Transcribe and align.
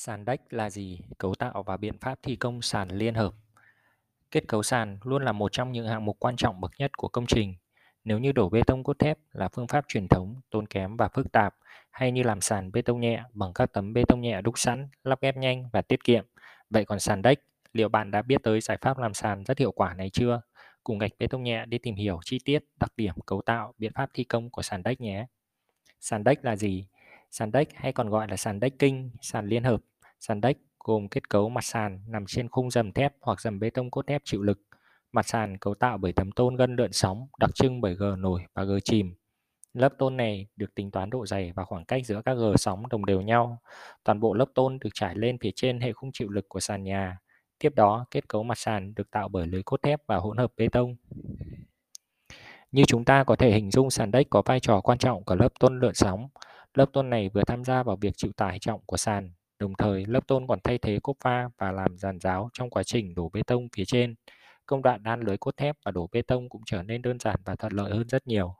Sàn 0.00 0.24
đách 0.24 0.40
là 0.52 0.70
gì? 0.70 1.00
Cấu 1.18 1.34
tạo 1.34 1.62
và 1.62 1.76
biện 1.76 1.98
pháp 1.98 2.18
thi 2.22 2.36
công 2.36 2.62
sàn 2.62 2.88
liên 2.88 3.14
hợp. 3.14 3.34
Kết 4.30 4.48
cấu 4.48 4.62
sàn 4.62 4.98
luôn 5.02 5.24
là 5.24 5.32
một 5.32 5.52
trong 5.52 5.72
những 5.72 5.88
hạng 5.88 6.04
mục 6.04 6.16
quan 6.20 6.36
trọng 6.36 6.60
bậc 6.60 6.72
nhất 6.78 6.96
của 6.96 7.08
công 7.08 7.26
trình. 7.26 7.54
Nếu 8.04 8.18
như 8.18 8.32
đổ 8.32 8.48
bê 8.48 8.60
tông 8.66 8.84
cốt 8.84 8.98
thép 8.98 9.18
là 9.32 9.48
phương 9.48 9.66
pháp 9.66 9.84
truyền 9.88 10.08
thống, 10.08 10.40
tốn 10.50 10.66
kém 10.66 10.96
và 10.96 11.08
phức 11.08 11.32
tạp, 11.32 11.54
hay 11.90 12.12
như 12.12 12.22
làm 12.22 12.40
sàn 12.40 12.72
bê 12.72 12.82
tông 12.82 13.00
nhẹ 13.00 13.22
bằng 13.32 13.52
các 13.52 13.72
tấm 13.72 13.92
bê 13.92 14.02
tông 14.08 14.20
nhẹ 14.20 14.42
đúc 14.42 14.58
sẵn, 14.58 14.88
lắp 15.04 15.20
ghép 15.20 15.36
nhanh 15.36 15.68
và 15.72 15.82
tiết 15.82 16.04
kiệm. 16.04 16.26
Vậy 16.70 16.84
còn 16.84 17.00
sàn 17.00 17.22
đách, 17.22 17.38
liệu 17.72 17.88
bạn 17.88 18.10
đã 18.10 18.22
biết 18.22 18.42
tới 18.42 18.60
giải 18.60 18.78
pháp 18.80 18.98
làm 18.98 19.14
sàn 19.14 19.44
rất 19.44 19.58
hiệu 19.58 19.72
quả 19.72 19.94
này 19.94 20.10
chưa? 20.10 20.40
Cùng 20.84 20.98
gạch 20.98 21.12
bê 21.18 21.26
tông 21.26 21.42
nhẹ 21.42 21.66
đi 21.66 21.78
tìm 21.78 21.94
hiểu 21.94 22.20
chi 22.24 22.38
tiết, 22.44 22.64
đặc 22.80 22.92
điểm, 22.96 23.14
cấu 23.26 23.42
tạo, 23.42 23.74
biện 23.78 23.92
pháp 23.94 24.10
thi 24.14 24.24
công 24.24 24.50
của 24.50 24.62
sàn 24.62 24.82
đách 24.82 25.00
nhé. 25.00 25.26
Sàn 26.00 26.24
đách 26.24 26.44
là 26.44 26.56
gì? 26.56 26.86
Sàn 27.30 27.52
đếch 27.52 27.68
hay 27.74 27.92
còn 27.92 28.08
gọi 28.10 28.28
là 28.28 28.36
sàn 28.36 28.60
decking, 28.60 29.10
sàn 29.22 29.46
liên 29.46 29.64
hợp. 29.64 29.80
Sàn 30.20 30.40
đếch 30.40 30.56
gồm 30.78 31.08
kết 31.08 31.28
cấu 31.28 31.48
mặt 31.48 31.64
sàn 31.64 32.00
nằm 32.08 32.24
trên 32.26 32.48
khung 32.48 32.70
dầm 32.70 32.92
thép 32.92 33.14
hoặc 33.20 33.40
dầm 33.40 33.60
bê 33.60 33.70
tông 33.70 33.90
cốt 33.90 34.06
thép 34.06 34.22
chịu 34.24 34.42
lực. 34.42 34.60
Mặt 35.12 35.26
sàn 35.26 35.58
cấu 35.58 35.74
tạo 35.74 35.98
bởi 35.98 36.12
tấm 36.12 36.32
tôn 36.32 36.56
gân 36.56 36.76
lượn 36.76 36.92
sóng, 36.92 37.28
đặc 37.38 37.50
trưng 37.54 37.80
bởi 37.80 37.94
gờ 37.94 38.16
nổi 38.18 38.42
và 38.54 38.64
gờ 38.64 38.80
chìm. 38.80 39.14
Lớp 39.72 39.92
tôn 39.98 40.16
này 40.16 40.46
được 40.56 40.74
tính 40.74 40.90
toán 40.90 41.10
độ 41.10 41.26
dày 41.26 41.52
và 41.52 41.64
khoảng 41.64 41.84
cách 41.84 42.06
giữa 42.06 42.22
các 42.24 42.34
gờ 42.34 42.56
sóng 42.56 42.88
đồng 42.88 43.06
đều 43.06 43.20
nhau. 43.20 43.58
Toàn 44.04 44.20
bộ 44.20 44.34
lớp 44.34 44.46
tôn 44.54 44.78
được 44.78 44.90
trải 44.94 45.14
lên 45.16 45.38
phía 45.38 45.50
trên 45.56 45.80
hệ 45.80 45.92
khung 45.92 46.10
chịu 46.12 46.28
lực 46.28 46.48
của 46.48 46.60
sàn 46.60 46.84
nhà. 46.84 47.18
Tiếp 47.58 47.74
đó, 47.76 48.06
kết 48.10 48.28
cấu 48.28 48.42
mặt 48.42 48.58
sàn 48.58 48.94
được 48.94 49.10
tạo 49.10 49.28
bởi 49.28 49.46
lưới 49.46 49.62
cốt 49.62 49.82
thép 49.82 50.00
và 50.06 50.16
hỗn 50.16 50.36
hợp 50.36 50.52
bê 50.56 50.68
tông. 50.68 50.96
Như 52.72 52.84
chúng 52.84 53.04
ta 53.04 53.24
có 53.24 53.36
thể 53.36 53.52
hình 53.52 53.70
dung 53.70 53.90
sàn 53.90 54.10
đếch 54.10 54.30
có 54.30 54.42
vai 54.42 54.60
trò 54.60 54.80
quan 54.80 54.98
trọng 54.98 55.24
của 55.24 55.34
lớp 55.34 55.48
tôn 55.60 55.80
lượn 55.80 55.94
sóng. 55.94 56.28
Lớp 56.74 56.86
tôn 56.92 57.10
này 57.10 57.28
vừa 57.28 57.44
tham 57.46 57.64
gia 57.64 57.82
vào 57.82 57.96
việc 57.96 58.12
chịu 58.16 58.32
tải 58.36 58.58
trọng 58.58 58.80
của 58.86 58.96
sàn, 58.96 59.32
đồng 59.58 59.74
thời 59.74 60.04
lớp 60.06 60.26
tôn 60.26 60.46
còn 60.46 60.58
thay 60.64 60.78
thế 60.78 60.98
cốt 61.02 61.16
pha 61.20 61.48
và 61.58 61.72
làm 61.72 61.98
giàn 61.98 62.20
giáo 62.20 62.50
trong 62.52 62.70
quá 62.70 62.82
trình 62.82 63.14
đổ 63.14 63.28
bê 63.28 63.42
tông 63.42 63.68
phía 63.76 63.84
trên. 63.84 64.14
Công 64.66 64.82
đoạn 64.82 65.02
đan 65.02 65.20
lưới 65.20 65.36
cốt 65.36 65.56
thép 65.56 65.76
và 65.84 65.92
đổ 65.92 66.08
bê 66.12 66.22
tông 66.22 66.48
cũng 66.48 66.62
trở 66.66 66.82
nên 66.82 67.02
đơn 67.02 67.18
giản 67.18 67.40
và 67.44 67.56
thuận 67.56 67.72
lợi 67.72 67.90
hơn 67.90 68.08
rất 68.08 68.26
nhiều. 68.26 68.54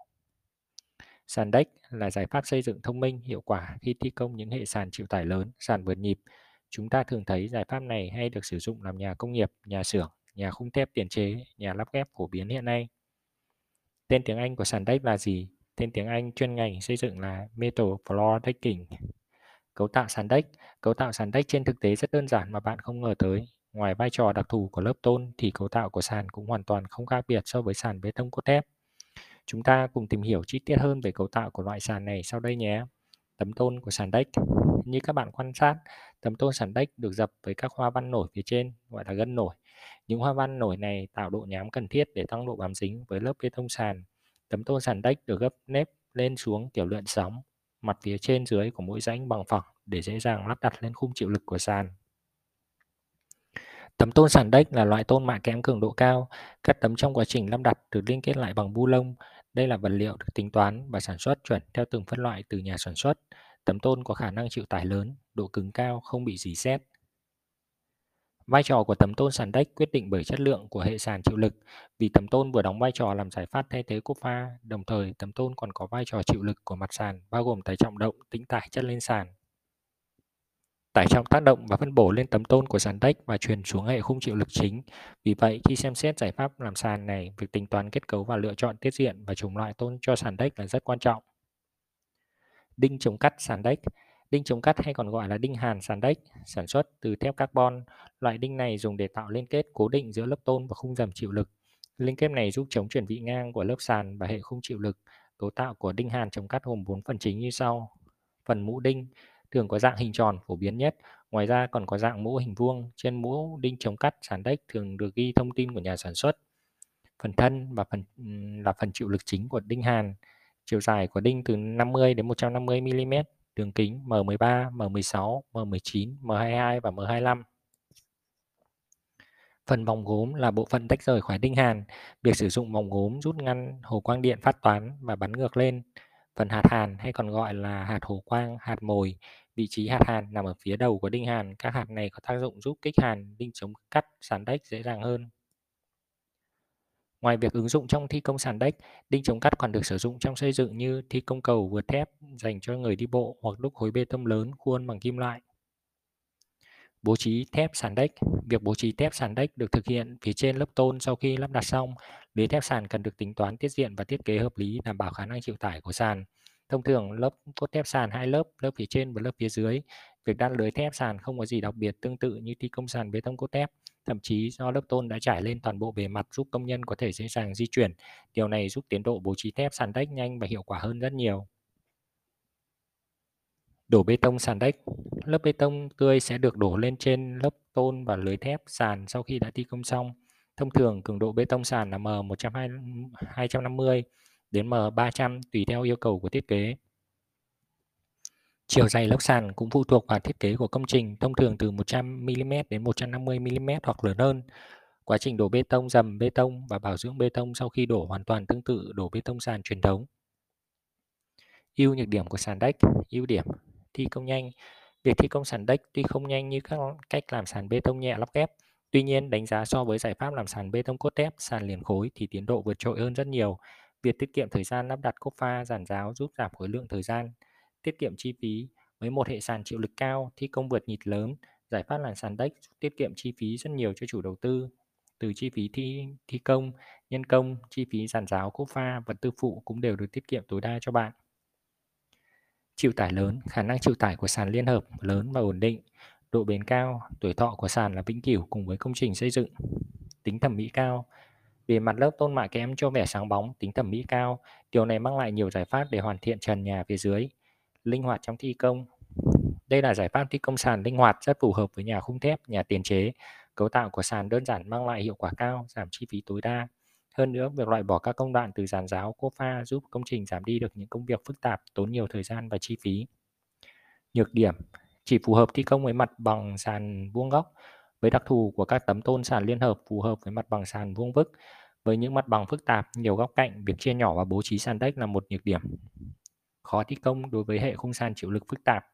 Sàn 1.26 1.52
deck 1.52 1.70
là 1.90 2.10
giải 2.10 2.26
pháp 2.30 2.46
xây 2.46 2.62
dựng 2.62 2.82
thông 2.82 3.00
minh, 3.00 3.20
hiệu 3.20 3.40
quả 3.40 3.76
khi 3.82 3.94
thi 4.00 4.10
công 4.10 4.36
những 4.36 4.50
hệ 4.50 4.64
sàn 4.64 4.88
chịu 4.92 5.06
tải 5.06 5.26
lớn, 5.26 5.50
sàn 5.58 5.84
vượt 5.84 5.98
nhịp. 5.98 6.18
Chúng 6.70 6.88
ta 6.88 7.02
thường 7.02 7.24
thấy 7.24 7.48
giải 7.48 7.64
pháp 7.68 7.80
này 7.80 8.10
hay 8.10 8.28
được 8.28 8.44
sử 8.44 8.58
dụng 8.58 8.82
làm 8.82 8.98
nhà 8.98 9.14
công 9.14 9.32
nghiệp, 9.32 9.52
nhà 9.66 9.82
xưởng, 9.82 10.10
nhà 10.34 10.50
khung 10.50 10.70
thép 10.70 10.88
tiền 10.94 11.08
chế, 11.08 11.44
nhà 11.56 11.74
lắp 11.74 11.88
ghép 11.92 12.08
phổ 12.14 12.26
biến 12.26 12.48
hiện 12.48 12.64
nay. 12.64 12.88
Tên 14.08 14.22
tiếng 14.24 14.38
Anh 14.38 14.56
của 14.56 14.64
sàn 14.64 14.84
deck 14.86 15.04
là 15.04 15.18
gì? 15.18 15.48
Tên 15.78 15.90
tiếng 15.90 16.06
Anh 16.06 16.32
chuyên 16.32 16.54
ngành 16.54 16.80
xây 16.80 16.96
dựng 16.96 17.20
là 17.20 17.48
Metal 17.56 17.86
Floor 18.04 18.40
Decking. 18.46 18.84
Cấu 19.74 19.88
tạo 19.88 20.08
sàn 20.08 20.28
deck 20.30 20.48
Cấu 20.80 20.94
tạo 20.94 21.12
sàn 21.12 21.32
deck 21.32 21.48
trên 21.48 21.64
thực 21.64 21.80
tế 21.80 21.96
rất 21.96 22.10
đơn 22.10 22.28
giản 22.28 22.52
mà 22.52 22.60
bạn 22.60 22.78
không 22.78 23.00
ngờ 23.00 23.14
tới. 23.18 23.48
Ngoài 23.72 23.94
vai 23.94 24.10
trò 24.10 24.32
đặc 24.32 24.46
thù 24.48 24.68
của 24.72 24.80
lớp 24.80 24.92
tôn 25.02 25.32
thì 25.38 25.50
cấu 25.50 25.68
tạo 25.68 25.90
của 25.90 26.00
sàn 26.00 26.28
cũng 26.28 26.46
hoàn 26.46 26.64
toàn 26.64 26.86
không 26.86 27.06
khác 27.06 27.24
biệt 27.28 27.42
so 27.44 27.62
với 27.62 27.74
sàn 27.74 28.00
bê 28.00 28.10
tông 28.10 28.30
cốt 28.30 28.44
thép. 28.44 28.66
Chúng 29.46 29.62
ta 29.62 29.86
cùng 29.92 30.06
tìm 30.08 30.22
hiểu 30.22 30.42
chi 30.46 30.58
tiết 30.58 30.76
hơn 30.78 31.00
về 31.00 31.12
cấu 31.12 31.28
tạo 31.28 31.50
của 31.50 31.62
loại 31.62 31.80
sàn 31.80 32.04
này 32.04 32.22
sau 32.22 32.40
đây 32.40 32.56
nhé. 32.56 32.82
Tấm 33.36 33.52
tôn 33.52 33.80
của 33.80 33.90
sàn 33.90 34.10
deck 34.12 34.30
Như 34.84 34.98
các 35.02 35.12
bạn 35.12 35.30
quan 35.32 35.52
sát, 35.54 35.76
tấm 36.20 36.34
tôn 36.34 36.52
sàn 36.52 36.72
deck 36.74 36.98
được 36.98 37.12
dập 37.12 37.30
với 37.44 37.54
các 37.54 37.72
hoa 37.72 37.90
văn 37.90 38.10
nổi 38.10 38.28
phía 38.34 38.42
trên, 38.44 38.72
gọi 38.90 39.04
là 39.06 39.12
gân 39.12 39.34
nổi. 39.34 39.54
Những 40.06 40.20
hoa 40.20 40.32
văn 40.32 40.58
nổi 40.58 40.76
này 40.76 41.08
tạo 41.14 41.30
độ 41.30 41.44
nhám 41.48 41.70
cần 41.70 41.88
thiết 41.88 42.08
để 42.14 42.24
tăng 42.28 42.46
độ 42.46 42.56
bám 42.56 42.74
dính 42.74 43.04
với 43.08 43.20
lớp 43.20 43.32
bê 43.42 43.48
tông 43.56 43.68
sàn. 43.68 44.04
Tấm 44.48 44.64
tôn 44.64 44.80
sàn 44.80 45.02
đếch 45.02 45.26
được 45.26 45.40
gấp 45.40 45.54
nếp 45.66 45.90
lên 46.12 46.36
xuống 46.36 46.70
kiểu 46.70 46.86
lượn 46.86 47.06
sóng, 47.06 47.42
mặt 47.82 47.98
phía 48.02 48.18
trên 48.18 48.46
dưới 48.46 48.70
của 48.70 48.82
mỗi 48.82 49.00
rãnh 49.00 49.28
bằng 49.28 49.44
phẳng 49.48 49.64
để 49.86 50.02
dễ 50.02 50.18
dàng 50.18 50.46
lắp 50.46 50.58
đặt 50.60 50.82
lên 50.82 50.94
khung 50.94 51.12
chịu 51.14 51.28
lực 51.28 51.42
của 51.46 51.58
sàn. 51.58 51.90
Tấm 53.96 54.12
tôn 54.12 54.28
sàn 54.28 54.50
đếch 54.50 54.72
là 54.72 54.84
loại 54.84 55.04
tôn 55.04 55.26
mạ 55.26 55.38
kẽm 55.38 55.62
cường 55.62 55.80
độ 55.80 55.90
cao. 55.90 56.28
Các 56.62 56.80
tấm 56.80 56.96
trong 56.96 57.14
quá 57.14 57.24
trình 57.24 57.50
lắp 57.50 57.60
đặt 57.60 57.78
được 57.90 58.00
liên 58.06 58.20
kết 58.20 58.36
lại 58.36 58.54
bằng 58.54 58.72
bu 58.72 58.86
lông. 58.86 59.14
Đây 59.54 59.68
là 59.68 59.76
vật 59.76 59.88
liệu 59.88 60.16
được 60.16 60.34
tính 60.34 60.50
toán 60.50 60.90
và 60.90 61.00
sản 61.00 61.18
xuất 61.18 61.38
chuẩn 61.44 61.62
theo 61.74 61.84
từng 61.90 62.04
phân 62.04 62.20
loại 62.20 62.44
từ 62.48 62.58
nhà 62.58 62.74
sản 62.78 62.94
xuất. 62.94 63.18
Tấm 63.64 63.78
tôn 63.80 64.04
có 64.04 64.14
khả 64.14 64.30
năng 64.30 64.48
chịu 64.48 64.64
tải 64.64 64.86
lớn, 64.86 65.16
độ 65.34 65.48
cứng 65.48 65.72
cao, 65.72 66.00
không 66.00 66.24
bị 66.24 66.36
dì 66.36 66.54
xét. 66.54 66.82
Vai 68.48 68.62
trò 68.62 68.84
của 68.84 68.94
tấm 68.94 69.14
tôn 69.14 69.32
sàn 69.32 69.52
đếch 69.52 69.74
quyết 69.74 69.92
định 69.92 70.10
bởi 70.10 70.24
chất 70.24 70.40
lượng 70.40 70.68
của 70.68 70.80
hệ 70.80 70.98
sàn 70.98 71.22
chịu 71.22 71.36
lực, 71.36 71.54
vì 71.98 72.08
tấm 72.08 72.28
tôn 72.28 72.52
vừa 72.52 72.62
đóng 72.62 72.78
vai 72.78 72.90
trò 72.94 73.14
làm 73.14 73.30
giải 73.30 73.46
pháp 73.46 73.66
thay 73.70 73.82
thế 73.82 74.00
cốt 74.00 74.14
pha, 74.20 74.46
đồng 74.62 74.84
thời 74.84 75.14
tấm 75.18 75.32
tôn 75.32 75.54
còn 75.54 75.72
có 75.72 75.86
vai 75.86 76.04
trò 76.06 76.22
chịu 76.22 76.42
lực 76.42 76.56
của 76.64 76.76
mặt 76.76 76.92
sàn, 76.92 77.20
bao 77.30 77.44
gồm 77.44 77.62
tải 77.62 77.76
trọng 77.76 77.98
động, 77.98 78.14
tính 78.30 78.46
tải 78.46 78.68
chất 78.70 78.84
lên 78.84 79.00
sàn. 79.00 79.34
Tải 80.92 81.06
trọng 81.10 81.26
tác 81.26 81.42
động 81.42 81.66
và 81.66 81.76
phân 81.76 81.94
bổ 81.94 82.10
lên 82.10 82.26
tấm 82.26 82.44
tôn 82.44 82.66
của 82.66 82.78
sàn 82.78 83.00
đếch 83.00 83.16
và 83.26 83.38
truyền 83.38 83.62
xuống 83.64 83.84
hệ 83.84 84.00
khung 84.00 84.20
chịu 84.20 84.34
lực 84.34 84.48
chính. 84.50 84.82
Vì 85.24 85.34
vậy, 85.34 85.60
khi 85.68 85.76
xem 85.76 85.94
xét 85.94 86.18
giải 86.18 86.32
pháp 86.32 86.60
làm 86.60 86.74
sàn 86.74 87.06
này, 87.06 87.34
việc 87.38 87.52
tính 87.52 87.66
toán 87.66 87.90
kết 87.90 88.08
cấu 88.08 88.24
và 88.24 88.36
lựa 88.36 88.54
chọn 88.54 88.76
tiết 88.76 88.94
diện 88.94 89.24
và 89.24 89.34
chủng 89.34 89.56
loại 89.56 89.74
tôn 89.74 89.98
cho 90.02 90.16
sàn 90.16 90.36
đếch 90.36 90.58
là 90.58 90.66
rất 90.66 90.84
quan 90.84 90.98
trọng. 90.98 91.22
Đinh 92.76 92.98
chống 92.98 93.18
cắt 93.18 93.34
sàn 93.38 93.62
đếch 93.62 93.78
Đinh 94.30 94.44
chống 94.44 94.60
cắt 94.60 94.84
hay 94.84 94.94
còn 94.94 95.10
gọi 95.10 95.28
là 95.28 95.38
đinh 95.38 95.54
hàn 95.54 95.80
sàn 95.80 96.00
đếch, 96.00 96.18
sản 96.46 96.66
xuất 96.66 96.88
từ 97.00 97.16
thép 97.16 97.36
carbon. 97.36 97.84
Loại 98.20 98.38
đinh 98.38 98.56
này 98.56 98.78
dùng 98.78 98.96
để 98.96 99.08
tạo 99.08 99.30
liên 99.30 99.46
kết 99.46 99.66
cố 99.72 99.88
định 99.88 100.12
giữa 100.12 100.26
lớp 100.26 100.44
tôn 100.44 100.66
và 100.66 100.74
khung 100.74 100.94
dầm 100.94 101.10
chịu 101.14 101.30
lực. 101.30 101.50
Liên 101.98 102.16
kết 102.16 102.30
này 102.30 102.50
giúp 102.50 102.66
chống 102.70 102.88
chuyển 102.88 103.06
vị 103.06 103.20
ngang 103.20 103.52
của 103.52 103.64
lớp 103.64 103.76
sàn 103.78 104.18
và 104.18 104.26
hệ 104.26 104.40
khung 104.40 104.60
chịu 104.62 104.78
lực. 104.78 104.98
Cấu 105.38 105.50
tạo 105.50 105.74
của 105.74 105.92
đinh 105.92 106.10
hàn 106.10 106.30
chống 106.30 106.48
cắt 106.48 106.62
gồm 106.62 106.84
4 106.84 107.02
phần 107.02 107.18
chính 107.18 107.38
như 107.38 107.50
sau. 107.50 107.90
Phần 108.44 108.60
mũ 108.60 108.80
đinh 108.80 109.06
thường 109.50 109.68
có 109.68 109.78
dạng 109.78 109.96
hình 109.96 110.12
tròn 110.12 110.38
phổ 110.46 110.56
biến 110.56 110.78
nhất, 110.78 110.96
ngoài 111.30 111.46
ra 111.46 111.66
còn 111.66 111.86
có 111.86 111.98
dạng 111.98 112.22
mũ 112.22 112.36
hình 112.36 112.54
vuông. 112.54 112.90
Trên 112.96 113.22
mũ 113.22 113.58
đinh 113.58 113.76
chống 113.78 113.96
cắt 113.96 114.14
sàn 114.22 114.42
đếch 114.42 114.60
thường 114.68 114.96
được 114.96 115.14
ghi 115.14 115.32
thông 115.36 115.50
tin 115.50 115.72
của 115.72 115.80
nhà 115.80 115.96
sản 115.96 116.14
xuất. 116.14 116.38
Phần 117.22 117.32
thân 117.32 117.74
và 117.74 117.84
phần 117.90 118.04
là 118.64 118.72
phần 118.72 118.90
chịu 118.94 119.08
lực 119.08 119.26
chính 119.26 119.48
của 119.48 119.60
đinh 119.60 119.82
hàn. 119.82 120.14
Chiều 120.64 120.80
dài 120.80 121.06
của 121.06 121.20
đinh 121.20 121.44
từ 121.44 121.56
50 121.56 122.14
đến 122.14 122.28
150 122.28 122.80
mm 122.80 123.14
đường 123.58 123.72
kính 123.72 124.00
M13, 124.06 124.70
M16, 124.70 125.40
M19, 125.52 126.16
M22 126.22 126.80
và 126.80 126.90
M25. 126.90 127.42
Phần 129.66 129.84
vòng 129.84 130.04
gốm 130.04 130.34
là 130.34 130.50
bộ 130.50 130.66
phận 130.70 130.88
tách 130.88 131.02
rời 131.02 131.20
khỏi 131.20 131.38
đinh 131.38 131.54
hàn. 131.54 131.84
Việc 132.22 132.36
sử 132.36 132.48
dụng 132.48 132.72
vòng 132.72 132.90
gốm 132.90 133.20
rút 133.22 133.36
ngăn 133.36 133.80
hồ 133.82 134.00
quang 134.00 134.22
điện 134.22 134.38
phát 134.42 134.62
toán 134.62 134.98
và 135.00 135.16
bắn 135.16 135.32
ngược 135.32 135.56
lên. 135.56 135.82
Phần 136.36 136.48
hạt 136.48 136.62
hàn 136.70 136.96
hay 136.98 137.12
còn 137.12 137.30
gọi 137.30 137.54
là 137.54 137.84
hạt 137.84 137.98
hồ 138.02 138.22
quang, 138.24 138.56
hạt 138.60 138.82
mồi. 138.82 139.18
Vị 139.56 139.66
trí 139.70 139.88
hạt 139.88 140.00
hàn 140.06 140.32
nằm 140.32 140.44
ở 140.44 140.54
phía 140.60 140.76
đầu 140.76 140.98
của 140.98 141.08
đinh 141.08 141.26
hàn. 141.26 141.54
Các 141.54 141.74
hạt 141.74 141.90
này 141.90 142.10
có 142.10 142.20
tác 142.22 142.38
dụng 142.40 142.60
giúp 142.60 142.78
kích 142.82 142.94
hàn, 143.02 143.36
đinh 143.38 143.50
chống 143.54 143.72
cắt, 143.90 144.04
sàn 144.20 144.44
đếch 144.44 144.66
dễ 144.66 144.82
dàng 144.82 145.02
hơn. 145.02 145.28
Ngoài 147.20 147.36
việc 147.36 147.52
ứng 147.52 147.68
dụng 147.68 147.86
trong 147.86 148.08
thi 148.08 148.20
công 148.20 148.38
sàn 148.38 148.58
đách, 148.58 148.74
đinh 149.10 149.22
chống 149.22 149.40
cắt 149.40 149.58
còn 149.58 149.72
được 149.72 149.86
sử 149.86 149.98
dụng 149.98 150.18
trong 150.18 150.36
xây 150.36 150.52
dựng 150.52 150.78
như 150.78 151.02
thi 151.10 151.20
công 151.20 151.42
cầu 151.42 151.68
vượt 151.68 151.88
thép 151.88 152.10
dành 152.42 152.60
cho 152.60 152.76
người 152.76 152.96
đi 152.96 153.06
bộ 153.06 153.36
hoặc 153.42 153.58
đúc 153.58 153.74
khối 153.74 153.90
bê 153.90 154.04
tông 154.04 154.26
lớn 154.26 154.50
khuôn 154.58 154.86
bằng 154.86 155.00
kim 155.00 155.18
loại. 155.18 155.40
Bố 157.02 157.16
trí 157.16 157.46
thép 157.52 157.70
sàn 157.74 157.94
đách 157.94 158.10
Việc 158.50 158.62
bố 158.62 158.74
trí 158.74 158.92
thép 158.92 159.14
sàn 159.14 159.34
đách 159.34 159.50
được 159.56 159.72
thực 159.72 159.86
hiện 159.86 160.16
phía 160.22 160.32
trên 160.32 160.56
lớp 160.56 160.68
tôn 160.74 161.00
sau 161.00 161.16
khi 161.16 161.36
lắp 161.36 161.50
đặt 161.50 161.64
xong. 161.64 161.94
Lưới 162.34 162.48
thép 162.48 162.64
sàn 162.64 162.86
cần 162.88 163.02
được 163.02 163.16
tính 163.16 163.34
toán 163.34 163.56
tiết 163.56 163.68
diện 163.68 163.94
và 163.94 164.04
thiết 164.04 164.24
kế 164.24 164.38
hợp 164.38 164.58
lý 164.58 164.80
đảm 164.84 164.98
bảo 164.98 165.10
khả 165.12 165.26
năng 165.26 165.40
chịu 165.40 165.56
tải 165.56 165.80
của 165.80 165.92
sàn. 165.92 166.24
Thông 166.68 166.82
thường 166.82 167.12
lớp 167.12 167.34
cốt 167.60 167.72
thép 167.72 167.86
sàn 167.86 168.10
hai 168.10 168.26
lớp, 168.26 168.42
lớp 168.62 168.70
phía 168.76 168.86
trên 168.86 169.14
và 169.14 169.22
lớp 169.22 169.30
phía 169.38 169.48
dưới. 169.48 169.80
Việc 170.24 170.36
đan 170.36 170.52
lưới 170.52 170.70
thép 170.70 170.94
sàn 170.94 171.18
không 171.18 171.38
có 171.38 171.46
gì 171.46 171.60
đặc 171.60 171.74
biệt 171.74 171.96
tương 172.00 172.16
tự 172.16 172.34
như 172.34 172.54
thi 172.60 172.68
công 172.68 172.88
sàn 172.88 173.10
bê 173.10 173.20
tông 173.20 173.36
cốt 173.36 173.52
thép. 173.52 173.70
Thậm 174.08 174.18
chí 174.22 174.50
do 174.50 174.70
lớp 174.70 174.80
tôn 174.88 175.08
đã 175.08 175.18
trải 175.20 175.42
lên 175.42 175.60
toàn 175.60 175.78
bộ 175.78 175.92
bề 175.92 176.08
mặt 176.08 176.26
giúp 176.32 176.48
công 176.50 176.66
nhân 176.66 176.84
có 176.84 176.94
thể 176.94 177.12
dễ 177.12 177.28
dàng 177.28 177.54
di 177.54 177.66
chuyển. 177.66 177.92
Điều 178.34 178.48
này 178.48 178.68
giúp 178.68 178.84
tiến 178.88 179.02
độ 179.02 179.20
bố 179.20 179.34
trí 179.36 179.50
thép 179.50 179.74
sàn 179.74 179.92
đách 179.92 180.08
nhanh 180.08 180.38
và 180.38 180.46
hiệu 180.50 180.62
quả 180.62 180.78
hơn 180.78 180.98
rất 180.98 181.12
nhiều. 181.12 181.46
Đổ 183.88 184.02
bê 184.02 184.16
tông 184.16 184.38
sàn 184.38 184.58
đách 184.58 184.76
Lớp 185.24 185.42
bê 185.42 185.52
tông 185.52 185.88
tươi 185.98 186.20
sẽ 186.20 186.38
được 186.38 186.56
đổ 186.56 186.76
lên 186.76 186.96
trên 186.96 187.38
lớp 187.38 187.50
tôn 187.72 188.04
và 188.04 188.16
lưới 188.16 188.36
thép 188.36 188.62
sàn 188.66 189.04
sau 189.08 189.22
khi 189.22 189.38
đã 189.38 189.50
thi 189.50 189.64
công 189.64 189.84
xong. 189.84 190.12
Thông 190.56 190.70
thường, 190.70 191.02
cường 191.02 191.18
độ 191.18 191.32
bê 191.32 191.44
tông 191.44 191.64
sàn 191.64 191.90
là 191.90 191.98
M250 191.98 194.02
đến 194.50 194.70
M300 194.70 195.40
tùy 195.52 195.64
theo 195.68 195.82
yêu 195.82 195.96
cầu 195.96 196.20
của 196.20 196.28
thiết 196.28 196.48
kế. 196.48 196.76
Chiều 198.68 198.88
dày 198.88 199.06
lốc 199.06 199.22
sàn 199.22 199.52
cũng 199.52 199.70
phụ 199.70 199.84
thuộc 199.84 200.06
vào 200.08 200.20
thiết 200.20 200.40
kế 200.40 200.56
của 200.56 200.68
công 200.68 200.86
trình, 200.86 201.16
thông 201.16 201.34
thường 201.34 201.58
từ 201.58 201.70
100mm 201.70 202.64
đến 202.70 202.84
150mm 202.84 203.78
hoặc 203.82 204.04
lớn 204.04 204.18
hơn. 204.18 204.42
Quá 205.04 205.18
trình 205.18 205.36
đổ 205.36 205.48
bê 205.48 205.62
tông 205.62 205.88
dầm 205.88 206.18
bê 206.18 206.30
tông 206.30 206.66
và 206.66 206.78
bảo 206.78 206.96
dưỡng 206.96 207.18
bê 207.18 207.28
tông 207.28 207.54
sau 207.54 207.68
khi 207.68 207.86
đổ 207.86 208.06
hoàn 208.06 208.24
toàn 208.24 208.46
tương 208.46 208.62
tự 208.62 208.92
đổ 208.94 209.08
bê 209.08 209.20
tông 209.20 209.40
sàn 209.40 209.62
truyền 209.62 209.80
thống. 209.80 210.06
Ưu 211.76 211.94
nhược 211.94 212.08
điểm 212.08 212.26
của 212.26 212.36
sàn 212.36 212.58
đách. 212.58 212.74
ưu 213.10 213.26
điểm 213.26 213.44
thi 213.92 214.06
công 214.10 214.24
nhanh. 214.24 214.50
Việc 215.04 215.16
thi 215.18 215.28
công 215.28 215.44
sàn 215.44 215.66
đách 215.66 215.80
tuy 215.92 216.02
không 216.02 216.28
nhanh 216.28 216.48
như 216.48 216.60
các 216.60 216.78
cách 217.10 217.24
làm 217.32 217.46
sàn 217.46 217.68
bê 217.68 217.80
tông 217.80 218.00
nhẹ 218.00 218.18
lắp 218.18 218.28
ghép, 218.34 218.50
tuy 218.90 219.02
nhiên 219.02 219.30
đánh 219.30 219.46
giá 219.46 219.64
so 219.64 219.84
với 219.84 219.98
giải 219.98 220.14
pháp 220.14 220.34
làm 220.34 220.46
sàn 220.46 220.70
bê 220.70 220.82
tông 220.82 220.98
cốt 220.98 221.16
thép, 221.16 221.34
sàn 221.38 221.66
liền 221.66 221.82
khối 221.84 222.10
thì 222.14 222.26
tiến 222.26 222.46
độ 222.46 222.62
vượt 222.62 222.78
trội 222.78 223.00
hơn 223.00 223.14
rất 223.14 223.26
nhiều. 223.26 223.58
Việc 224.02 224.18
tiết 224.18 224.32
kiệm 224.32 224.48
thời 224.48 224.64
gian 224.64 224.88
lắp 224.88 225.00
đặt 225.02 225.14
cốt 225.20 225.32
pha, 225.36 225.64
giàn 225.64 225.86
giáo 225.86 226.14
giúp 226.14 226.32
giảm 226.38 226.50
khối 226.58 226.68
lượng 226.68 226.86
thời 226.88 227.02
gian, 227.02 227.30
tiết 227.88 227.98
kiệm 227.98 228.16
chi 228.16 228.34
phí. 228.40 228.68
Với 229.00 229.10
một 229.10 229.28
hệ 229.28 229.40
sàn 229.40 229.64
chịu 229.64 229.78
lực 229.78 229.90
cao, 229.96 230.32
thi 230.36 230.46
công 230.46 230.68
vượt 230.68 230.88
nhịp 230.88 230.98
lớn, 231.04 231.34
giải 231.70 231.82
pháp 231.82 231.98
làn 231.98 232.14
sàn 232.14 232.36
đất 232.36 232.52
tiết 232.80 232.96
kiệm 232.96 233.12
chi 233.16 233.32
phí 233.38 233.56
rất 233.56 233.70
nhiều 233.70 233.92
cho 233.96 234.06
chủ 234.06 234.22
đầu 234.22 234.36
tư. 234.40 234.68
Từ 235.18 235.32
chi 235.36 235.50
phí 235.50 235.70
thi, 235.72 236.06
thi 236.26 236.38
công, 236.38 236.72
nhân 237.10 237.26
công, 237.26 237.56
chi 237.70 237.86
phí 237.90 238.06
giàn 238.06 238.26
giáo, 238.26 238.50
cốt 238.50 238.66
pha, 238.70 239.00
vật 239.06 239.20
tư 239.20 239.30
phụ 239.40 239.62
cũng 239.64 239.80
đều 239.80 239.96
được 239.96 240.12
tiết 240.12 240.28
kiệm 240.28 240.42
tối 240.48 240.60
đa 240.60 240.78
cho 240.80 240.92
bạn. 240.92 241.12
Chịu 242.74 242.92
tải 242.92 243.12
lớn, 243.12 243.40
khả 243.48 243.62
năng 243.62 243.78
chịu 243.78 243.94
tải 243.94 244.16
của 244.16 244.26
sàn 244.26 244.50
liên 244.50 244.66
hợp 244.66 244.84
lớn 245.00 245.32
và 245.32 245.40
ổn 245.40 245.60
định, 245.60 245.80
độ 246.32 246.44
bền 246.44 246.64
cao, 246.64 247.02
tuổi 247.20 247.34
thọ 247.34 247.54
của 247.58 247.68
sàn 247.68 247.94
là 247.94 248.02
vĩnh 248.06 248.20
cửu 248.20 248.46
cùng 248.50 248.66
với 248.66 248.76
công 248.76 248.94
trình 248.94 249.14
xây 249.14 249.30
dựng. 249.30 249.48
Tính 250.22 250.38
thẩm 250.38 250.56
mỹ 250.56 250.70
cao, 250.72 251.06
bề 251.68 251.78
mặt 251.78 251.96
lớp 251.98 252.10
tôn 252.18 252.34
mạ 252.34 252.46
kém 252.46 252.76
cho 252.76 252.90
vẻ 252.90 253.06
sáng 253.06 253.28
bóng, 253.28 253.52
tính 253.58 253.72
thẩm 253.72 253.90
mỹ 253.90 254.04
cao, 254.08 254.40
điều 254.72 254.84
này 254.84 254.98
mang 254.98 255.18
lại 255.18 255.32
nhiều 255.32 255.50
giải 255.50 255.64
pháp 255.64 255.84
để 255.90 255.98
hoàn 255.98 256.18
thiện 256.18 256.38
trần 256.38 256.64
nhà 256.64 256.84
phía 256.88 256.96
dưới. 256.96 257.28
Linh 257.88 258.02
hoạt 258.02 258.20
trong 258.22 258.36
thi 258.36 258.54
công. 258.54 258.86
Đây 259.66 259.82
là 259.82 259.94
giải 259.94 260.08
pháp 260.08 260.26
thi 260.30 260.38
công 260.38 260.56
sàn 260.56 260.82
linh 260.82 260.96
hoạt 260.96 261.16
rất 261.20 261.36
phù 261.40 261.52
hợp 261.52 261.70
với 261.74 261.84
nhà 261.84 262.00
khung 262.00 262.20
thép, 262.20 262.40
nhà 262.48 262.62
tiền 262.62 262.82
chế. 262.82 263.12
Cấu 263.54 263.68
tạo 263.68 263.90
của 263.90 264.02
sàn 264.02 264.28
đơn 264.28 264.44
giản 264.44 264.70
mang 264.70 264.86
lại 264.86 265.02
hiệu 265.02 265.14
quả 265.14 265.30
cao, 265.36 265.66
giảm 265.68 265.88
chi 265.90 266.06
phí 266.10 266.22
tối 266.26 266.40
đa. 266.40 266.68
Hơn 267.14 267.32
nữa, 267.32 267.48
việc 267.48 267.68
loại 267.68 267.82
bỏ 267.82 267.98
các 267.98 268.16
công 268.16 268.32
đoạn 268.32 268.52
từ 268.54 268.66
giàn 268.66 268.88
giáo, 268.88 269.12
cốt 269.12 269.30
pha 269.36 269.64
giúp 269.64 269.84
công 269.90 270.02
trình 270.06 270.26
giảm 270.26 270.44
đi 270.44 270.58
được 270.58 270.72
những 270.74 270.88
công 270.88 271.04
việc 271.04 271.20
phức 271.26 271.40
tạp, 271.40 271.60
tốn 271.74 271.90
nhiều 271.90 272.06
thời 272.10 272.22
gian 272.22 272.48
và 272.48 272.58
chi 272.60 272.76
phí. 272.80 273.06
Nhược 274.14 274.34
điểm 274.34 274.54
chỉ 275.04 275.18
phù 275.24 275.34
hợp 275.34 275.48
thi 275.54 275.62
công 275.62 275.84
với 275.84 275.92
mặt 275.92 276.10
bằng 276.18 276.58
sàn 276.58 277.10
vuông 277.12 277.28
góc, 277.28 277.52
với 278.00 278.10
đặc 278.10 278.22
thù 278.26 278.52
của 278.56 278.64
các 278.64 278.86
tấm 278.86 279.02
tôn 279.02 279.24
sàn 279.24 279.44
liên 279.44 279.60
hợp 279.60 279.80
phù 279.88 280.00
hợp 280.00 280.18
với 280.24 280.32
mặt 280.32 280.48
bằng 280.48 280.66
sàn 280.66 280.94
vuông 280.94 281.12
vức. 281.12 281.32
Với 281.84 281.96
những 281.96 282.14
mặt 282.14 282.28
bằng 282.28 282.46
phức 282.46 282.64
tạp, 282.64 282.88
nhiều 282.96 283.16
góc 283.16 283.30
cạnh, 283.36 283.64
việc 283.64 283.74
chia 283.78 283.94
nhỏ 283.94 284.14
và 284.14 284.24
bố 284.24 284.40
trí 284.44 284.58
sàn 284.58 284.78
đất 284.78 284.98
là 284.98 285.06
một 285.06 285.26
nhược 285.30 285.44
điểm. 285.44 285.60
Khó 286.68 286.82
thi 286.82 286.96
công 286.96 287.30
đối 287.30 287.44
với 287.44 287.60
hệ 287.60 287.74
khung 287.74 287.92
sàn 287.92 288.12
chịu 288.16 288.30
lực 288.30 288.44
phức 288.48 288.64
tạp. 288.64 288.84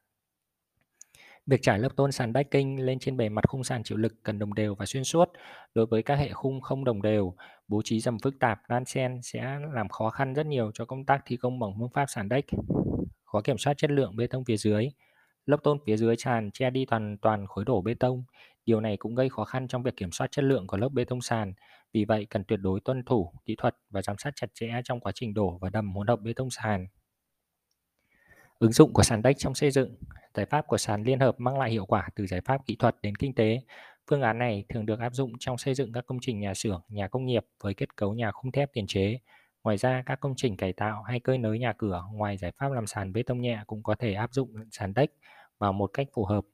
Việc 1.46 1.62
trải 1.62 1.78
lớp 1.78 1.88
tôn 1.96 2.12
sàn 2.12 2.32
backing 2.32 2.76
lên 2.78 2.98
trên 2.98 3.16
bề 3.16 3.28
mặt 3.28 3.48
khung 3.48 3.64
sàn 3.64 3.82
chịu 3.82 3.98
lực 3.98 4.14
cần 4.22 4.38
đồng 4.38 4.54
đều 4.54 4.74
và 4.74 4.86
xuyên 4.86 5.04
suốt. 5.04 5.32
Đối 5.74 5.86
với 5.86 6.02
các 6.02 6.16
hệ 6.16 6.28
khung 6.28 6.60
không 6.60 6.84
đồng 6.84 7.02
đều, 7.02 7.34
bố 7.68 7.82
trí 7.84 8.00
dầm 8.00 8.18
phức 8.18 8.38
tạp, 8.40 8.60
đan 8.68 8.84
xen 8.84 9.20
sẽ 9.22 9.58
làm 9.72 9.88
khó 9.88 10.10
khăn 10.10 10.34
rất 10.34 10.46
nhiều 10.46 10.70
cho 10.74 10.84
công 10.84 11.04
tác 11.04 11.22
thi 11.26 11.36
công 11.36 11.58
bằng 11.58 11.70
phương 11.78 11.88
pháp 11.94 12.06
sàn 12.08 12.28
deck. 12.30 12.48
Khó 13.24 13.40
kiểm 13.40 13.58
soát 13.58 13.74
chất 13.76 13.90
lượng 13.90 14.16
bê 14.16 14.26
tông 14.26 14.44
phía 14.44 14.56
dưới. 14.56 14.88
Lớp 15.46 15.58
tôn 15.62 15.78
phía 15.86 15.96
dưới 15.96 16.16
tràn 16.16 16.50
che 16.50 16.70
đi 16.70 16.84
toàn 16.84 17.16
toàn 17.22 17.46
khối 17.46 17.64
đổ 17.64 17.82
bê 17.82 17.94
tông. 17.94 18.24
Điều 18.66 18.80
này 18.80 18.96
cũng 18.96 19.14
gây 19.14 19.28
khó 19.28 19.44
khăn 19.44 19.68
trong 19.68 19.82
việc 19.82 19.96
kiểm 19.96 20.12
soát 20.12 20.30
chất 20.30 20.44
lượng 20.44 20.66
của 20.66 20.76
lớp 20.76 20.88
bê 20.88 21.04
tông 21.04 21.20
sàn. 21.20 21.52
Vì 21.92 22.04
vậy, 22.04 22.26
cần 22.30 22.44
tuyệt 22.44 22.60
đối 22.62 22.80
tuân 22.80 23.04
thủ 23.04 23.32
kỹ 23.44 23.54
thuật 23.58 23.76
và 23.90 24.02
giám 24.02 24.16
sát 24.18 24.32
chặt 24.36 24.50
chẽ 24.54 24.80
trong 24.84 25.00
quá 25.00 25.12
trình 25.14 25.34
đổ 25.34 25.58
và 25.60 25.70
đầm 25.70 25.94
hỗn 25.94 26.06
hợp 26.06 26.20
bê 26.20 26.32
tông 26.32 26.50
sàn. 26.50 26.86
Ứng 28.58 28.72
dụng 28.72 28.92
của 28.92 29.02
sàn 29.02 29.22
đất 29.22 29.32
trong 29.38 29.54
xây 29.54 29.70
dựng 29.70 29.94
Giải 30.34 30.46
pháp 30.46 30.66
của 30.66 30.78
sàn 30.78 31.02
liên 31.02 31.20
hợp 31.20 31.40
mang 31.40 31.58
lại 31.58 31.70
hiệu 31.70 31.86
quả 31.86 32.08
từ 32.16 32.26
giải 32.26 32.40
pháp 32.40 32.66
kỹ 32.66 32.76
thuật 32.76 32.96
đến 33.02 33.14
kinh 33.14 33.34
tế. 33.34 33.60
Phương 34.10 34.22
án 34.22 34.38
này 34.38 34.64
thường 34.68 34.86
được 34.86 35.00
áp 35.00 35.14
dụng 35.14 35.32
trong 35.40 35.58
xây 35.58 35.74
dựng 35.74 35.92
các 35.92 36.06
công 36.06 36.18
trình 36.20 36.40
nhà 36.40 36.54
xưởng, 36.54 36.82
nhà 36.88 37.08
công 37.08 37.26
nghiệp 37.26 37.44
với 37.62 37.74
kết 37.74 37.96
cấu 37.96 38.14
nhà 38.14 38.30
khung 38.30 38.52
thép 38.52 38.72
tiền 38.72 38.86
chế. 38.86 39.18
Ngoài 39.64 39.76
ra, 39.76 40.02
các 40.06 40.20
công 40.20 40.34
trình 40.36 40.56
cải 40.56 40.72
tạo 40.72 41.02
hay 41.02 41.20
cơi 41.20 41.38
nới 41.38 41.58
nhà 41.58 41.72
cửa 41.72 42.02
ngoài 42.12 42.36
giải 42.36 42.52
pháp 42.58 42.72
làm 42.72 42.86
sàn 42.86 43.12
bê 43.12 43.22
tông 43.22 43.40
nhẹ 43.40 43.58
cũng 43.66 43.82
có 43.82 43.94
thể 43.94 44.14
áp 44.14 44.32
dụng 44.32 44.54
sàn 44.70 44.94
đất 44.94 45.12
vào 45.58 45.72
một 45.72 45.90
cách 45.92 46.06
phù 46.14 46.24
hợp. 46.24 46.44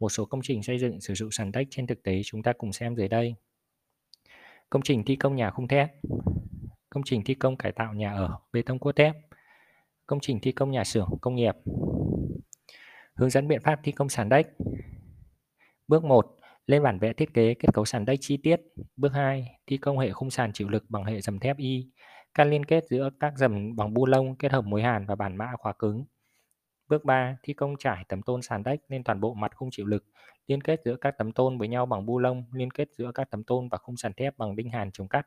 Một 0.00 0.08
số 0.08 0.24
công 0.24 0.40
trình 0.42 0.62
xây 0.62 0.78
dựng 0.78 1.00
sử 1.00 1.14
dụng 1.14 1.30
sàn 1.30 1.52
đất 1.52 1.64
trên 1.70 1.86
thực 1.86 2.02
tế 2.02 2.20
chúng 2.24 2.42
ta 2.42 2.52
cùng 2.58 2.72
xem 2.72 2.96
dưới 2.96 3.08
đây. 3.08 3.34
Công 4.70 4.82
trình 4.82 5.04
thi 5.04 5.16
công 5.16 5.36
nhà 5.36 5.50
khung 5.50 5.68
thép 5.68 5.88
Công 6.90 7.02
trình 7.06 7.24
thi 7.24 7.34
công 7.34 7.56
cải 7.56 7.72
tạo 7.72 7.94
nhà 7.94 8.12
ở 8.12 8.38
bê 8.52 8.62
tông 8.62 8.78
cốt 8.78 8.96
thép 8.96 9.14
Công 10.12 10.20
trình 10.20 10.40
thi 10.40 10.52
công 10.52 10.70
nhà 10.70 10.84
xưởng 10.84 11.08
công 11.20 11.34
nghiệp 11.34 11.54
Hướng 13.14 13.30
dẫn 13.30 13.48
biện 13.48 13.60
pháp 13.60 13.80
thi 13.82 13.92
công 13.92 14.08
sàn 14.08 14.28
đách. 14.28 14.46
Bước 15.88 16.04
1. 16.04 16.36
Lên 16.66 16.82
bản 16.82 16.98
vẽ 16.98 17.12
thiết 17.12 17.34
kế 17.34 17.54
kết 17.54 17.68
cấu 17.74 17.84
sàn 17.84 18.04
đách 18.04 18.18
chi 18.20 18.36
tiết. 18.36 18.60
Bước 18.96 19.12
2. 19.12 19.58
Thi 19.66 19.76
công 19.76 19.98
hệ 19.98 20.12
khung 20.12 20.30
sàn 20.30 20.52
chịu 20.52 20.68
lực 20.68 20.84
bằng 20.88 21.04
hệ 21.04 21.20
dầm 21.20 21.38
thép 21.38 21.56
Y. 21.56 21.90
Các 22.34 22.44
liên 22.44 22.64
kết 22.64 22.84
giữa 22.88 23.10
các 23.20 23.32
dầm 23.36 23.76
bằng 23.76 23.94
bu 23.94 24.06
lông 24.06 24.36
kết 24.36 24.52
hợp 24.52 24.64
mối 24.64 24.82
hàn 24.82 25.06
và 25.06 25.14
bản 25.16 25.36
mã 25.36 25.46
khóa 25.58 25.72
cứng. 25.72 26.04
Bước 26.88 27.04
3. 27.04 27.36
Thi 27.42 27.52
công 27.52 27.76
trải 27.78 28.04
tấm 28.08 28.22
tôn 28.22 28.42
sàn 28.42 28.62
đách 28.62 28.80
lên 28.88 29.04
toàn 29.04 29.20
bộ 29.20 29.34
mặt 29.34 29.52
khung 29.56 29.68
chịu 29.72 29.86
lực. 29.86 30.04
Liên 30.46 30.60
kết 30.60 30.80
giữa 30.84 30.96
các 30.96 31.14
tấm 31.18 31.32
tôn 31.32 31.58
với 31.58 31.68
nhau 31.68 31.86
bằng 31.86 32.06
bu 32.06 32.18
lông, 32.18 32.44
liên 32.52 32.70
kết 32.70 32.88
giữa 32.92 33.12
các 33.14 33.30
tấm 33.30 33.44
tôn 33.44 33.68
và 33.68 33.78
khung 33.78 33.96
sàn 33.96 34.12
thép 34.12 34.38
bằng 34.38 34.56
đinh 34.56 34.70
hàn 34.70 34.90
chống 34.92 35.08
cắt. 35.08 35.26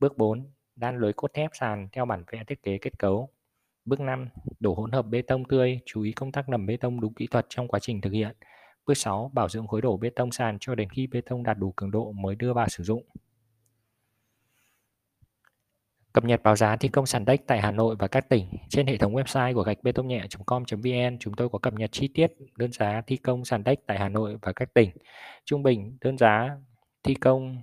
Bước 0.00 0.18
4. 0.18 0.50
Đan 0.76 0.98
lưới 0.98 1.12
cốt 1.12 1.30
thép 1.34 1.50
sàn 1.54 1.88
theo 1.92 2.06
bản 2.06 2.24
vẽ 2.32 2.44
thiết 2.46 2.62
kế 2.62 2.78
kết 2.78 2.98
cấu. 2.98 3.30
Bước 3.90 4.00
5. 4.00 4.28
Đổ 4.60 4.74
hỗn 4.74 4.92
hợp 4.92 5.06
bê 5.06 5.22
tông 5.22 5.44
tươi, 5.44 5.80
chú 5.86 6.02
ý 6.02 6.12
công 6.12 6.32
tác 6.32 6.48
nầm 6.48 6.66
bê 6.66 6.76
tông 6.76 7.00
đúng 7.00 7.14
kỹ 7.14 7.26
thuật 7.26 7.46
trong 7.48 7.68
quá 7.68 7.80
trình 7.80 8.00
thực 8.00 8.12
hiện. 8.12 8.36
Bước 8.86 8.94
6. 8.94 9.30
Bảo 9.34 9.48
dưỡng 9.48 9.66
khối 9.66 9.82
đổ 9.82 9.96
bê 9.96 10.10
tông 10.10 10.32
sàn 10.32 10.56
cho 10.60 10.74
đến 10.74 10.88
khi 10.90 11.06
bê 11.06 11.20
tông 11.20 11.42
đạt 11.42 11.58
đủ 11.58 11.72
cường 11.76 11.90
độ 11.90 12.12
mới 12.12 12.34
đưa 12.34 12.52
vào 12.52 12.68
sử 12.68 12.84
dụng. 12.84 13.04
Cập 16.12 16.24
nhật 16.24 16.42
báo 16.42 16.56
giá 16.56 16.76
thi 16.76 16.88
công 16.88 17.06
sàn 17.06 17.24
đách 17.24 17.40
tại 17.46 17.60
Hà 17.60 17.70
Nội 17.70 17.96
và 17.98 18.08
các 18.08 18.28
tỉnh 18.28 18.46
trên 18.68 18.86
hệ 18.86 18.96
thống 18.96 19.14
website 19.14 19.54
của 19.54 19.62
gạch 19.62 19.82
bê 19.82 19.92
tông 19.92 20.08
nhẹ.com.vn 20.08 21.18
chúng 21.20 21.34
tôi 21.34 21.48
có 21.48 21.58
cập 21.58 21.74
nhật 21.74 21.92
chi 21.92 22.08
tiết 22.14 22.32
đơn 22.56 22.72
giá 22.72 23.02
thi 23.06 23.16
công 23.16 23.44
sàn 23.44 23.64
đách 23.64 23.78
tại 23.86 23.98
Hà 23.98 24.08
Nội 24.08 24.38
và 24.42 24.52
các 24.52 24.74
tỉnh. 24.74 24.90
Trung 25.44 25.62
bình 25.62 25.96
đơn 26.00 26.18
giá 26.18 26.56
thi 27.02 27.14
công 27.14 27.62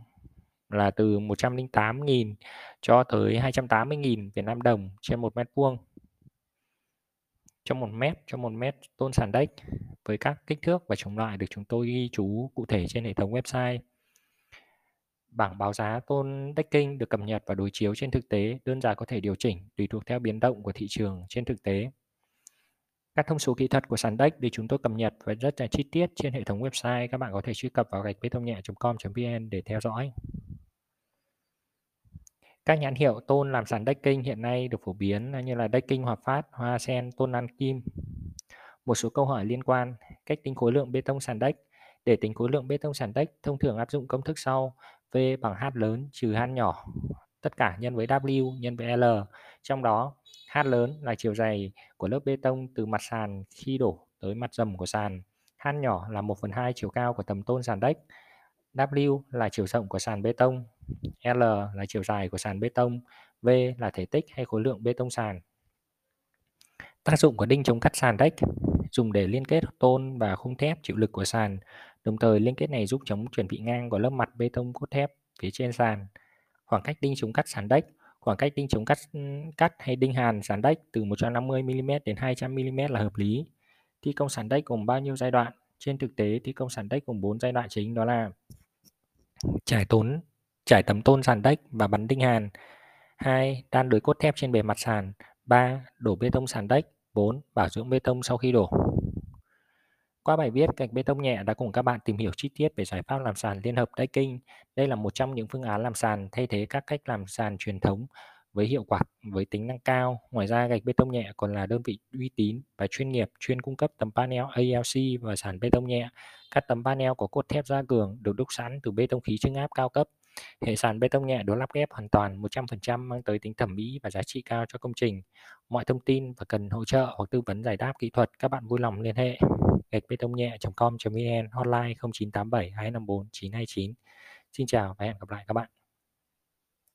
là 0.70 0.92
từ 0.92 1.20
108.000 1.20 2.34
cho 2.82 3.04
tới 3.04 3.40
280.000 3.40 4.30
Việt 4.36 4.46
Nam 4.46 4.62
đồng 4.62 4.90
trên 5.02 5.22
một 5.22 5.36
mét 5.36 5.48
vuông 5.56 5.78
cho 7.68 7.76
một 7.76 7.90
mét 7.94 8.18
cho 8.28 8.38
một 8.38 8.50
mét 8.50 8.76
tôn 8.98 9.14
sàn 9.14 9.32
đất 9.32 9.54
với 10.06 10.18
các 10.18 10.48
kích 10.48 10.62
thước 10.62 10.84
và 10.88 10.96
chủng 10.96 11.18
loại 11.18 11.38
được 11.38 11.46
chúng 11.50 11.66
tôi 11.66 11.88
ghi 11.88 12.10
chú 12.12 12.52
cụ 12.56 12.66
thể 12.66 12.86
trên 12.88 13.04
hệ 13.04 13.14
thống 13.14 13.32
website. 13.32 13.80
Bảng 15.30 15.58
báo 15.58 15.74
giá 15.74 16.00
tôn 16.08 16.54
decking 16.58 16.98
được 16.98 17.10
cập 17.10 17.20
nhật 17.20 17.44
và 17.48 17.56
đối 17.56 17.70
chiếu 17.74 17.96
trên 17.96 18.12
thực 18.12 18.30
tế, 18.30 18.60
đơn 18.66 18.82
giá 18.82 18.94
có 18.94 19.06
thể 19.06 19.20
điều 19.20 19.36
chỉnh 19.36 19.70
tùy 19.76 19.88
thuộc 19.88 20.06
theo 20.06 20.20
biến 20.20 20.40
động 20.40 20.64
của 20.64 20.72
thị 20.72 20.86
trường 20.90 21.26
trên 21.30 21.46
thực 21.46 21.64
tế. 21.64 21.92
Các 23.16 23.28
thông 23.28 23.40
số 23.40 23.54
kỹ 23.54 23.68
thuật 23.68 23.88
của 23.88 23.98
sàn 23.98 24.18
deck 24.20 24.40
được 24.40 24.50
chúng 24.52 24.68
tôi 24.68 24.80
cập 24.80 24.92
nhật 24.92 25.14
và 25.24 25.34
rất 25.34 25.62
là 25.62 25.68
chi 25.68 25.84
tiết 25.92 26.08
trên 26.16 26.34
hệ 26.34 26.44
thống 26.44 26.62
website. 26.62 27.08
Các 27.12 27.18
bạn 27.18 27.34
có 27.34 27.42
thể 27.42 27.54
truy 27.54 27.70
cập 27.70 27.88
vào 27.92 28.02
gạch 28.02 28.18
bê 28.22 28.30
tông 28.30 28.46
nhẹ.com.vn 28.46 29.50
để 29.50 29.62
theo 29.62 29.80
dõi. 29.82 30.12
Các 32.68 32.80
nhãn 32.80 32.96
hiệu 32.96 33.20
tôn 33.20 33.52
làm 33.52 33.66
sàn 33.66 33.86
decking 33.86 34.22
hiện 34.22 34.42
nay 34.42 34.68
được 34.68 34.82
phổ 34.84 34.94
biến 34.94 35.32
như 35.46 35.56
là 35.56 35.68
decking 35.74 36.04
Hòa 36.04 36.16
Phát, 36.16 36.48
Hoa 36.52 36.80
Sen, 36.80 37.12
tôn 37.12 37.36
An 37.36 37.48
Kim. 37.58 37.82
Một 38.86 38.96
số 38.96 39.10
câu 39.10 39.26
hỏi 39.26 39.46
liên 39.46 39.64
quan 39.64 39.96
cách 40.26 40.40
tính 40.44 40.56
khối 40.56 40.72
lượng 40.72 40.92
bê 40.92 41.02
tông 41.02 41.20
sàn 41.20 41.40
đất. 41.40 41.56
Để 42.06 42.16
tính 42.16 42.34
khối 42.34 42.50
lượng 42.52 42.68
bê 42.68 42.78
tông 42.78 42.94
sàn 42.94 43.14
đất, 43.14 43.32
thông 43.44 43.60
thường 43.60 43.78
áp 43.78 43.92
dụng 43.92 44.08
công 44.08 44.22
thức 44.22 44.40
sau: 44.40 44.76
V 45.12 45.18
bằng 45.42 45.56
H 45.56 45.78
lớn 45.78 46.10
trừ 46.12 46.34
H 46.34 46.50
nhỏ, 46.50 46.86
tất 47.42 47.58
cả 47.58 47.78
nhân 47.80 47.96
với 47.96 48.08
W 48.08 48.60
nhân 48.60 48.76
với 48.76 48.98
L. 48.98 49.04
Trong 49.62 49.84
đó, 49.84 50.16
H 50.54 50.58
lớn 50.66 51.00
là 51.02 51.16
chiều 51.16 51.36
dày 51.36 51.72
của 51.98 52.08
lớp 52.08 52.20
bê 52.26 52.36
tông 52.42 52.68
từ 52.76 52.86
mặt 52.86 53.02
sàn 53.02 53.44
khi 53.50 53.78
đổ 53.78 54.08
tới 54.20 54.36
mặt 54.36 54.54
dầm 54.54 54.78
của 54.78 54.86
sàn. 54.86 55.22
H 55.58 55.68
nhỏ 55.76 56.08
là 56.10 56.22
1 56.22 56.38
phần 56.42 56.52
2 56.52 56.74
chiều 56.76 56.90
cao 56.90 57.14
của 57.14 57.24
tầm 57.24 57.44
tôn 57.44 57.64
sàn 57.64 57.80
đất. 57.80 57.98
W 58.74 59.22
là 59.32 59.50
chiều 59.50 59.68
rộng 59.68 59.88
của 59.88 60.00
sàn 60.00 60.22
bê 60.22 60.34
tông. 60.34 60.66
L 61.24 61.40
là 61.74 61.86
chiều 61.88 62.04
dài 62.04 62.30
của 62.30 62.38
sàn 62.38 62.60
bê 62.60 62.70
tông. 62.70 63.00
V 63.42 63.50
là 63.78 63.90
thể 63.94 64.06
tích 64.06 64.26
hay 64.32 64.46
khối 64.46 64.62
lượng 64.62 64.84
bê 64.84 64.94
tông 64.94 65.10
sàn. 65.10 65.42
Tác 67.04 67.20
dụng 67.20 67.38
của 67.38 67.46
đinh 67.46 67.64
chống 67.64 67.80
cắt 67.80 67.96
sàn 67.96 68.18
deck 68.20 68.40
dùng 68.92 69.14
để 69.14 69.28
liên 69.28 69.46
kết 69.46 69.64
tôn 69.80 70.18
và 70.18 70.36
khung 70.36 70.56
thép 70.56 70.80
chịu 70.84 70.98
lực 70.98 71.12
của 71.12 71.26
sàn. 71.26 71.60
Đồng 72.04 72.18
thời 72.18 72.40
liên 72.40 72.56
kết 72.56 72.70
này 72.70 72.86
giúp 72.86 73.02
chống 73.06 73.26
chuyển 73.32 73.48
vị 73.48 73.58
ngang 73.58 73.90
của 73.90 74.00
lớp 74.00 74.10
mặt 74.10 74.30
bê 74.36 74.50
tông 74.54 74.74
cốt 74.74 74.92
thép 74.92 75.14
phía 75.42 75.50
trên 75.54 75.72
sàn. 75.72 76.08
Khoảng 76.66 76.84
cách 76.84 76.98
đinh 77.02 77.14
chống 77.16 77.34
cắt 77.34 77.48
sàn 77.48 77.68
deck 77.70 77.88
Khoảng 78.28 78.38
cách 78.38 78.54
đinh 78.56 78.68
chống 78.68 78.86
cắt 78.86 78.98
cắt 79.58 79.74
hay 79.80 79.96
đinh 79.96 80.14
hàn 80.14 80.42
sàn 80.44 80.62
đách 80.62 80.78
từ 80.92 81.04
150mm 81.04 82.00
đến 82.06 82.16
200mm 82.16 82.92
là 82.92 83.00
hợp 83.00 83.16
lý. 83.16 83.46
Thi 84.02 84.14
công 84.14 84.30
sàn 84.30 84.50
đách 84.50 84.66
gồm 84.66 84.86
bao 84.86 85.00
nhiêu 85.00 85.16
giai 85.16 85.32
đoạn? 85.32 85.54
Trên 85.80 85.98
thực 85.98 86.16
tế, 86.16 86.40
thi 86.44 86.54
công 86.54 86.70
sàn 86.70 86.90
đất 86.90 87.06
gồm 87.06 87.22
4 87.22 87.40
giai 87.40 87.52
đoạn 87.52 87.70
chính 87.70 87.94
đó 87.94 88.06
là 88.06 88.30
trải 89.66 89.86
tốn, 89.86 90.22
trải 90.66 90.84
tấm 90.84 91.02
tôn 91.02 91.24
sàn 91.24 91.42
đất 91.42 91.62
và 91.72 91.88
bắn 91.88 92.08
đinh 92.08 92.20
hàn. 92.20 92.50
2. 93.18 93.64
Đan 93.72 93.90
lưới 93.90 94.00
cốt 94.00 94.20
thép 94.20 94.36
trên 94.36 94.52
bề 94.52 94.62
mặt 94.62 94.80
sàn. 94.80 95.14
3. 95.46 95.86
Đổ 96.00 96.16
bê 96.16 96.30
tông 96.30 96.48
sàn 96.48 96.68
đất. 96.68 96.92
4. 97.14 97.42
Bảo 97.54 97.70
dưỡng 97.70 97.90
bê 97.90 98.00
tông 98.00 98.24
sau 98.24 98.38
khi 98.38 98.52
đổ. 98.52 98.70
Qua 100.24 100.36
bài 100.36 100.52
viết, 100.52 100.70
gạch 100.78 100.92
bê 100.94 101.04
tông 101.04 101.22
nhẹ 101.22 101.44
đã 101.44 101.54
cùng 101.54 101.72
các 101.72 101.82
bạn 101.82 102.00
tìm 102.06 102.18
hiểu 102.18 102.32
chi 102.38 102.50
tiết 102.56 102.76
về 102.76 102.86
giải 102.86 103.02
pháp 103.02 103.18
làm 103.18 103.36
sàn 103.36 103.60
liên 103.64 103.76
hợp 103.76 103.90
decking. 103.98 104.38
Đây 104.76 104.88
là 104.88 104.96
một 104.96 105.14
trong 105.14 105.36
những 105.36 105.48
phương 105.48 105.64
án 105.64 105.84
làm 105.84 105.94
sàn 105.94 106.30
thay 106.32 106.48
thế 106.48 106.66
các 106.70 106.84
cách 106.88 107.02
làm 107.06 107.28
sàn 107.28 107.58
truyền 107.58 107.80
thống 107.80 108.06
với 108.58 108.66
hiệu 108.68 108.84
quả 108.84 109.00
với 109.24 109.46
tính 109.46 109.68
năng 109.68 109.80
cao. 109.80 110.22
Ngoài 110.32 110.48
ra, 110.48 110.68
gạch 110.68 110.84
bê 110.84 110.94
tông 110.94 111.12
nhẹ 111.12 111.32
còn 111.38 111.54
là 111.54 111.66
đơn 111.66 111.82
vị 111.86 112.00
uy 112.14 112.30
tín 112.36 112.62
và 112.78 112.88
chuyên 112.88 113.10
nghiệp 113.10 113.30
chuyên 113.40 113.62
cung 113.62 113.76
cấp 113.76 113.92
tấm 113.98 114.12
panel 114.12 114.44
ALC 114.52 115.22
và 115.22 115.36
sàn 115.36 115.60
bê 115.60 115.70
tông 115.70 115.88
nhẹ. 115.88 116.10
Các 116.52 116.64
tấm 116.68 116.84
panel 116.84 117.12
có 117.18 117.28
cốt 117.28 117.46
thép 117.50 117.68
gia 117.68 117.84
cường 117.84 118.18
được 118.22 118.36
đúc 118.36 118.48
sẵn 118.50 118.80
từ 118.84 118.92
bê 118.92 119.08
tông 119.08 119.22
khí 119.22 119.38
trưng 119.38 119.56
áp 119.56 119.70
cao 119.76 119.90
cấp. 119.90 120.08
Hệ 120.66 120.76
sàn 120.76 121.00
bê 121.00 121.08
tông 121.08 121.28
nhẹ 121.28 121.44
được 121.44 121.56
lắp 121.56 121.70
ghép 121.74 121.92
hoàn 121.92 122.10
toàn 122.10 122.42
100% 122.42 123.00
mang 123.00 123.24
tới 123.24 123.40
tính 123.40 123.54
thẩm 123.54 123.76
mỹ 123.76 124.00
và 124.04 124.10
giá 124.10 124.24
trị 124.24 124.42
cao 124.42 124.66
cho 124.68 124.80
công 124.80 124.94
trình. 124.96 125.22
Mọi 125.70 125.86
thông 125.86 126.00
tin 126.00 126.34
và 126.34 126.46
cần 126.50 126.70
hỗ 126.70 126.86
trợ 126.86 127.06
hoặc 127.18 127.30
tư 127.30 127.42
vấn 127.46 127.64
giải 127.64 127.78
đáp 127.78 127.94
kỹ 128.00 128.10
thuật 128.10 128.30
các 128.40 128.48
bạn 128.48 128.68
vui 128.68 128.80
lòng 128.80 129.02
liên 129.02 129.16
hệ 129.16 129.40
gạch 129.92 130.04
bê 130.10 130.16
tông 130.16 130.36
nhẹ.com.vn 130.36 131.50
hotline 131.52 131.94
0987 132.14 132.72
254 132.72 133.28
929. 133.32 133.94
Xin 134.54 134.68
chào 134.68 134.96
và 134.98 135.06
hẹn 135.06 135.16
gặp 135.20 135.30
lại 135.30 135.44
các 135.48 135.54
bạn. 135.54 135.77